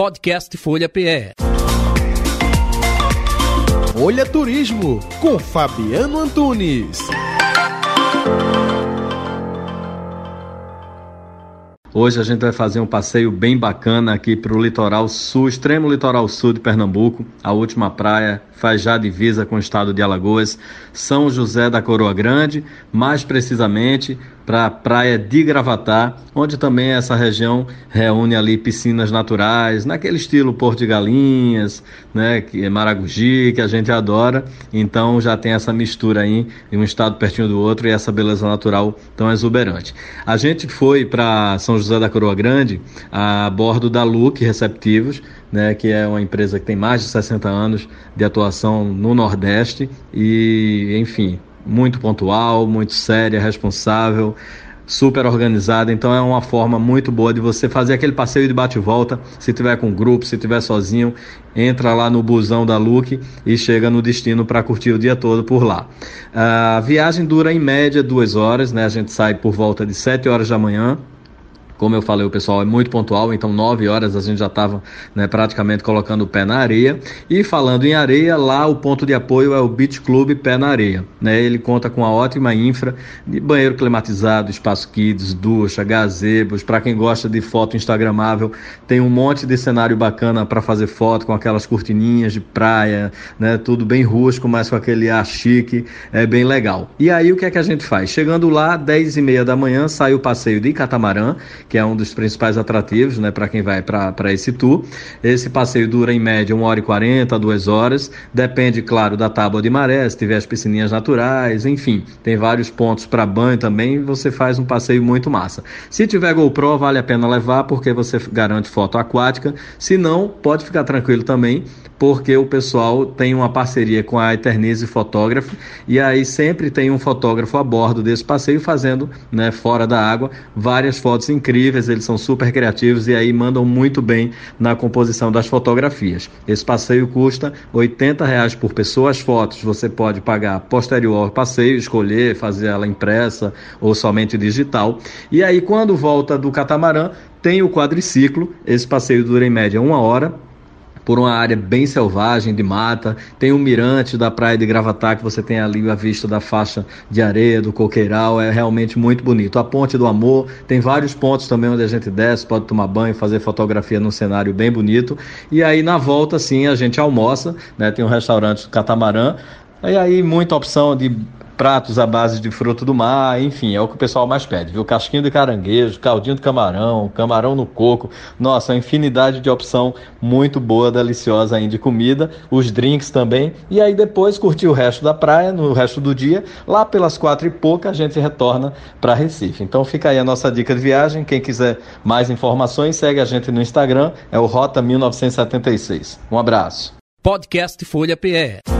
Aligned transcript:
Podcast 0.00 0.56
Folha 0.56 0.88
PE. 0.88 1.34
Folha 3.92 4.24
Turismo 4.24 4.98
com 5.20 5.38
Fabiano 5.38 6.20
Antunes. 6.20 7.00
Hoje 11.92 12.18
a 12.18 12.22
gente 12.22 12.40
vai 12.40 12.52
fazer 12.52 12.80
um 12.80 12.86
passeio 12.86 13.30
bem 13.30 13.58
bacana 13.58 14.14
aqui 14.14 14.34
para 14.34 14.56
o 14.56 14.62
litoral 14.62 15.06
sul, 15.06 15.48
extremo 15.48 15.90
litoral 15.90 16.26
sul 16.28 16.54
de 16.54 16.60
Pernambuco, 16.60 17.26
a 17.42 17.52
última 17.52 17.90
praia 17.90 18.40
faz 18.52 18.80
já 18.80 18.96
divisa 18.96 19.44
com 19.44 19.56
o 19.56 19.58
estado 19.58 19.92
de 19.92 20.00
Alagoas, 20.00 20.58
São 20.94 21.28
José 21.28 21.68
da 21.68 21.82
Coroa 21.82 22.14
Grande, 22.14 22.64
mais 22.90 23.22
precisamente 23.22 24.18
para 24.50 24.66
a 24.66 24.70
praia 24.70 25.16
de 25.16 25.44
Gravatá, 25.44 26.16
onde 26.34 26.56
também 26.56 26.90
essa 26.90 27.14
região 27.14 27.68
reúne 27.88 28.34
ali 28.34 28.58
piscinas 28.58 29.08
naturais, 29.08 29.84
naquele 29.84 30.16
estilo 30.16 30.52
Porto 30.52 30.80
de 30.80 30.88
Galinhas, 30.88 31.84
né, 32.12 32.40
que 32.40 32.64
é 32.64 32.68
Maragogi, 32.68 33.52
que 33.54 33.60
a 33.60 33.68
gente 33.68 33.92
adora. 33.92 34.44
Então 34.72 35.20
já 35.20 35.36
tem 35.36 35.52
essa 35.52 35.72
mistura 35.72 36.22
aí, 36.22 36.48
um 36.72 36.82
estado 36.82 37.14
pertinho 37.14 37.46
do 37.46 37.60
outro 37.60 37.86
e 37.86 37.92
essa 37.92 38.10
beleza 38.10 38.44
natural 38.44 38.98
tão 39.16 39.30
exuberante. 39.30 39.94
A 40.26 40.36
gente 40.36 40.66
foi 40.66 41.04
para 41.04 41.56
São 41.60 41.78
José 41.78 42.00
da 42.00 42.10
Coroa 42.10 42.34
Grande 42.34 42.80
a 43.12 43.48
bordo 43.50 43.88
da 43.88 44.02
Luke 44.02 44.44
Receptivos, 44.44 45.22
né, 45.52 45.74
que 45.74 45.92
é 45.92 46.08
uma 46.08 46.20
empresa 46.20 46.58
que 46.58 46.66
tem 46.66 46.74
mais 46.74 47.02
de 47.02 47.06
60 47.06 47.48
anos 47.48 47.88
de 48.16 48.24
atuação 48.24 48.84
no 48.84 49.14
Nordeste 49.14 49.88
e, 50.12 50.96
enfim, 51.00 51.38
muito 51.64 52.00
pontual, 52.00 52.66
muito 52.66 52.92
séria, 52.92 53.40
responsável, 53.40 54.34
super 54.86 55.24
organizada. 55.24 55.92
Então 55.92 56.12
é 56.12 56.20
uma 56.20 56.42
forma 56.42 56.78
muito 56.78 57.12
boa 57.12 57.32
de 57.32 57.40
você 57.40 57.68
fazer 57.68 57.94
aquele 57.94 58.12
passeio 58.12 58.48
de 58.48 58.52
bate 58.52 58.78
volta. 58.78 59.20
Se 59.38 59.52
tiver 59.52 59.76
com 59.76 59.92
grupo, 59.92 60.26
se 60.26 60.36
tiver 60.36 60.60
sozinho, 60.60 61.14
entra 61.54 61.94
lá 61.94 62.10
no 62.10 62.22
busão 62.22 62.66
da 62.66 62.76
Luke 62.76 63.20
e 63.46 63.56
chega 63.56 63.88
no 63.88 64.02
destino 64.02 64.44
para 64.44 64.62
curtir 64.62 64.92
o 64.92 64.98
dia 64.98 65.14
todo 65.14 65.44
por 65.44 65.62
lá. 65.62 65.86
A 66.34 66.80
viagem 66.80 67.24
dura 67.24 67.52
em 67.52 67.58
média 67.58 68.02
duas 68.02 68.34
horas, 68.34 68.72
né? 68.72 68.84
A 68.84 68.88
gente 68.88 69.12
sai 69.12 69.34
por 69.34 69.52
volta 69.52 69.86
de 69.86 69.94
7 69.94 70.28
horas 70.28 70.48
da 70.48 70.58
manhã 70.58 70.98
como 71.80 71.96
eu 71.96 72.02
falei, 72.02 72.26
o 72.26 72.30
pessoal 72.30 72.60
é 72.60 72.64
muito 72.66 72.90
pontual, 72.90 73.32
então 73.32 73.50
9 73.50 73.88
horas 73.88 74.14
a 74.14 74.20
gente 74.20 74.36
já 74.36 74.48
estava 74.48 74.82
né, 75.14 75.26
praticamente 75.26 75.82
colocando 75.82 76.24
o 76.24 76.26
pé 76.26 76.44
na 76.44 76.58
areia. 76.58 77.00
E 77.30 77.42
falando 77.42 77.86
em 77.86 77.94
areia, 77.94 78.36
lá 78.36 78.66
o 78.66 78.76
ponto 78.76 79.06
de 79.06 79.14
apoio 79.14 79.54
é 79.54 79.60
o 79.60 79.66
Beach 79.66 79.98
Club 80.02 80.34
Pé 80.34 80.58
na 80.58 80.68
Areia. 80.68 81.06
Né? 81.18 81.40
Ele 81.40 81.58
conta 81.58 81.88
com 81.88 82.02
uma 82.02 82.10
ótima 82.10 82.54
infra 82.54 82.94
de 83.26 83.40
banheiro 83.40 83.76
climatizado, 83.76 84.50
espaço 84.50 84.90
kids, 84.90 85.32
ducha, 85.32 85.82
gazebos. 85.82 86.62
Para 86.62 86.82
quem 86.82 86.94
gosta 86.94 87.30
de 87.30 87.40
foto 87.40 87.78
instagramável, 87.78 88.52
tem 88.86 89.00
um 89.00 89.08
monte 89.08 89.46
de 89.46 89.56
cenário 89.56 89.96
bacana 89.96 90.44
para 90.44 90.60
fazer 90.60 90.86
foto 90.86 91.24
com 91.24 91.32
aquelas 91.32 91.64
cortininhas 91.64 92.34
de 92.34 92.40
praia, 92.40 93.10
né? 93.38 93.56
tudo 93.56 93.86
bem 93.86 94.02
rústico, 94.02 94.46
mas 94.46 94.68
com 94.68 94.76
aquele 94.76 95.08
ar 95.08 95.24
chique, 95.24 95.86
é 96.12 96.26
bem 96.26 96.44
legal. 96.44 96.90
E 96.98 97.08
aí 97.10 97.32
o 97.32 97.36
que 97.38 97.46
é 97.46 97.50
que 97.50 97.56
a 97.56 97.62
gente 97.62 97.86
faz? 97.86 98.10
Chegando 98.10 98.50
lá, 98.50 98.76
10 98.76 99.16
e 99.16 99.22
meia 99.22 99.46
da 99.46 99.56
manhã, 99.56 99.88
sai 99.88 100.12
o 100.12 100.18
passeio 100.18 100.60
de 100.60 100.74
catamarã, 100.74 101.36
que 101.70 101.78
é 101.78 101.84
um 101.84 101.94
dos 101.94 102.12
principais 102.12 102.58
atrativos 102.58 103.16
né, 103.16 103.30
para 103.30 103.48
quem 103.48 103.62
vai 103.62 103.80
para 103.80 104.32
esse 104.32 104.50
tour. 104.52 104.84
Esse 105.22 105.48
passeio 105.48 105.88
dura 105.88 106.12
em 106.12 106.18
média 106.18 106.54
1 106.54 106.60
hora 106.60 106.80
e 106.80 106.82
40, 106.82 107.38
2 107.38 107.68
horas. 107.68 108.10
Depende, 108.34 108.82
claro, 108.82 109.16
da 109.16 109.30
tábua 109.30 109.62
de 109.62 109.70
maré, 109.70 110.06
se 110.10 110.18
tiver 110.18 110.36
as 110.36 110.44
piscininhas 110.44 110.90
naturais, 110.90 111.64
enfim, 111.64 112.04
tem 112.24 112.36
vários 112.36 112.68
pontos 112.68 113.06
para 113.06 113.24
banho 113.24 113.56
também. 113.56 114.02
Você 114.02 114.32
faz 114.32 114.58
um 114.58 114.64
passeio 114.64 115.02
muito 115.02 115.30
massa. 115.30 115.62
Se 115.88 116.08
tiver 116.08 116.34
GoPro, 116.34 116.76
vale 116.76 116.98
a 116.98 117.02
pena 117.04 117.28
levar 117.28 117.64
porque 117.64 117.92
você 117.92 118.18
garante 118.32 118.68
foto 118.68 118.98
aquática. 118.98 119.54
Se 119.78 119.96
não, 119.96 120.26
pode 120.28 120.64
ficar 120.64 120.82
tranquilo 120.82 121.22
também, 121.22 121.62
porque 122.00 122.36
o 122.36 122.46
pessoal 122.46 123.06
tem 123.06 123.32
uma 123.32 123.48
parceria 123.48 124.02
com 124.02 124.18
a 124.18 124.34
Eternize 124.34 124.86
Fotógrafo 124.86 125.54
e 125.86 126.00
aí 126.00 126.24
sempre 126.24 126.70
tem 126.70 126.90
um 126.90 126.98
fotógrafo 126.98 127.56
a 127.58 127.62
bordo 127.62 128.02
desse 128.02 128.24
passeio 128.24 128.58
fazendo, 128.58 129.08
né, 129.30 129.52
fora 129.52 129.86
da 129.86 130.00
água, 130.00 130.30
várias 130.56 130.98
fotos 130.98 131.28
incríveis, 131.28 131.59
eles 131.68 132.04
são 132.04 132.16
super 132.16 132.52
criativos 132.52 133.08
e 133.08 133.14
aí 133.14 133.32
mandam 133.32 133.64
muito 133.64 134.00
bem 134.00 134.30
na 134.58 134.74
composição 134.74 135.30
das 135.30 135.46
fotografias. 135.46 136.30
Esse 136.46 136.64
passeio 136.64 137.08
custa 137.08 137.52
R$ 137.74 137.90
reais 138.26 138.54
por 138.54 138.72
pessoa, 138.72 139.10
as 139.10 139.20
fotos 139.20 139.62
você 139.62 139.88
pode 139.88 140.20
pagar 140.20 140.60
posterior 140.60 141.24
ao 141.24 141.30
passeio, 141.30 141.76
escolher 141.76 142.34
fazer 142.34 142.68
ela 142.68 142.86
impressa 142.86 143.52
ou 143.80 143.94
somente 143.94 144.38
digital. 144.38 144.98
E 145.30 145.42
aí 145.42 145.60
quando 145.60 145.96
volta 145.96 146.38
do 146.38 146.50
catamarã, 146.50 147.10
tem 147.42 147.62
o 147.62 147.70
quadriciclo, 147.70 148.52
esse 148.66 148.86
passeio 148.86 149.24
dura 149.24 149.46
em 149.46 149.50
média 149.50 149.80
uma 149.80 150.00
hora, 150.00 150.34
por 151.10 151.18
uma 151.18 151.32
área 151.32 151.56
bem 151.56 151.86
selvagem 151.86 152.54
de 152.54 152.62
mata. 152.62 153.16
Tem 153.36 153.52
um 153.52 153.58
mirante 153.58 154.16
da 154.16 154.30
praia 154.30 154.56
de 154.56 154.64
Gravatá 154.64 155.16
que 155.16 155.24
você 155.24 155.42
tem 155.42 155.58
ali 155.58 155.90
a 155.90 155.94
vista 155.96 156.28
da 156.28 156.38
faixa 156.38 156.86
de 157.10 157.20
areia 157.20 157.60
do 157.60 157.72
coqueiral, 157.72 158.40
é 158.40 158.48
realmente 158.48 158.96
muito 158.96 159.24
bonito. 159.24 159.58
A 159.58 159.64
Ponte 159.64 159.98
do 159.98 160.06
Amor, 160.06 160.46
tem 160.68 160.78
vários 160.78 161.12
pontos 161.12 161.48
também 161.48 161.68
onde 161.68 161.82
a 161.82 161.88
gente 161.88 162.08
desce, 162.12 162.46
pode 162.46 162.66
tomar 162.66 162.86
banho, 162.86 163.12
fazer 163.12 163.40
fotografia 163.40 163.98
num 163.98 164.12
cenário 164.12 164.54
bem 164.54 164.70
bonito. 164.70 165.18
E 165.50 165.64
aí 165.64 165.82
na 165.82 165.98
volta 165.98 166.38
sim, 166.38 166.68
a 166.68 166.76
gente 166.76 167.00
almoça, 167.00 167.56
né? 167.76 167.90
Tem 167.90 168.04
um 168.04 168.08
restaurante 168.08 168.68
catamarã. 168.68 169.34
E 169.82 169.96
aí 169.96 170.22
muita 170.22 170.54
opção 170.54 170.94
de 170.94 171.10
pratos 171.60 171.98
à 171.98 172.06
base 172.06 172.40
de 172.40 172.50
fruto 172.50 172.86
do 172.86 172.94
mar, 172.94 173.38
enfim, 173.38 173.74
é 173.74 173.80
o 173.82 173.86
que 173.86 173.94
o 173.94 173.98
pessoal 173.98 174.26
mais 174.26 174.46
pede, 174.46 174.72
viu? 174.72 174.82
Casquinho 174.82 175.22
de 175.22 175.30
caranguejo, 175.30 176.00
caldinho 176.00 176.34
de 176.34 176.40
camarão, 176.40 177.12
camarão 177.14 177.54
no 177.54 177.66
coco, 177.66 178.08
nossa, 178.38 178.74
infinidade 178.74 179.40
de 179.40 179.50
opção 179.50 179.94
muito 180.22 180.58
boa, 180.58 180.90
deliciosa 180.90 181.58
aí 181.58 181.68
de 181.68 181.78
comida, 181.78 182.30
os 182.50 182.70
drinks 182.70 183.10
também, 183.10 183.52
e 183.68 183.78
aí 183.78 183.92
depois 183.92 184.38
curtir 184.38 184.68
o 184.68 184.72
resto 184.72 185.04
da 185.04 185.12
praia, 185.12 185.52
no 185.52 185.74
resto 185.74 186.00
do 186.00 186.14
dia, 186.14 186.44
lá 186.66 186.86
pelas 186.86 187.18
quatro 187.18 187.46
e 187.46 187.50
pouca 187.50 187.90
a 187.90 187.92
gente 187.92 188.18
retorna 188.18 188.72
para 188.98 189.12
Recife. 189.12 189.62
Então 189.62 189.84
fica 189.84 190.08
aí 190.08 190.18
a 190.18 190.24
nossa 190.24 190.50
dica 190.50 190.74
de 190.74 190.80
viagem, 190.80 191.24
quem 191.24 191.42
quiser 191.42 191.78
mais 192.02 192.30
informações, 192.30 192.96
segue 192.96 193.20
a 193.20 193.26
gente 193.26 193.52
no 193.52 193.60
Instagram, 193.60 194.12
é 194.32 194.38
o 194.38 194.46
Rota 194.46 194.80
1976. 194.80 196.18
Um 196.32 196.38
abraço. 196.38 196.94
Podcast 197.22 197.84
Folha 197.84 198.16
PE. 198.16 198.79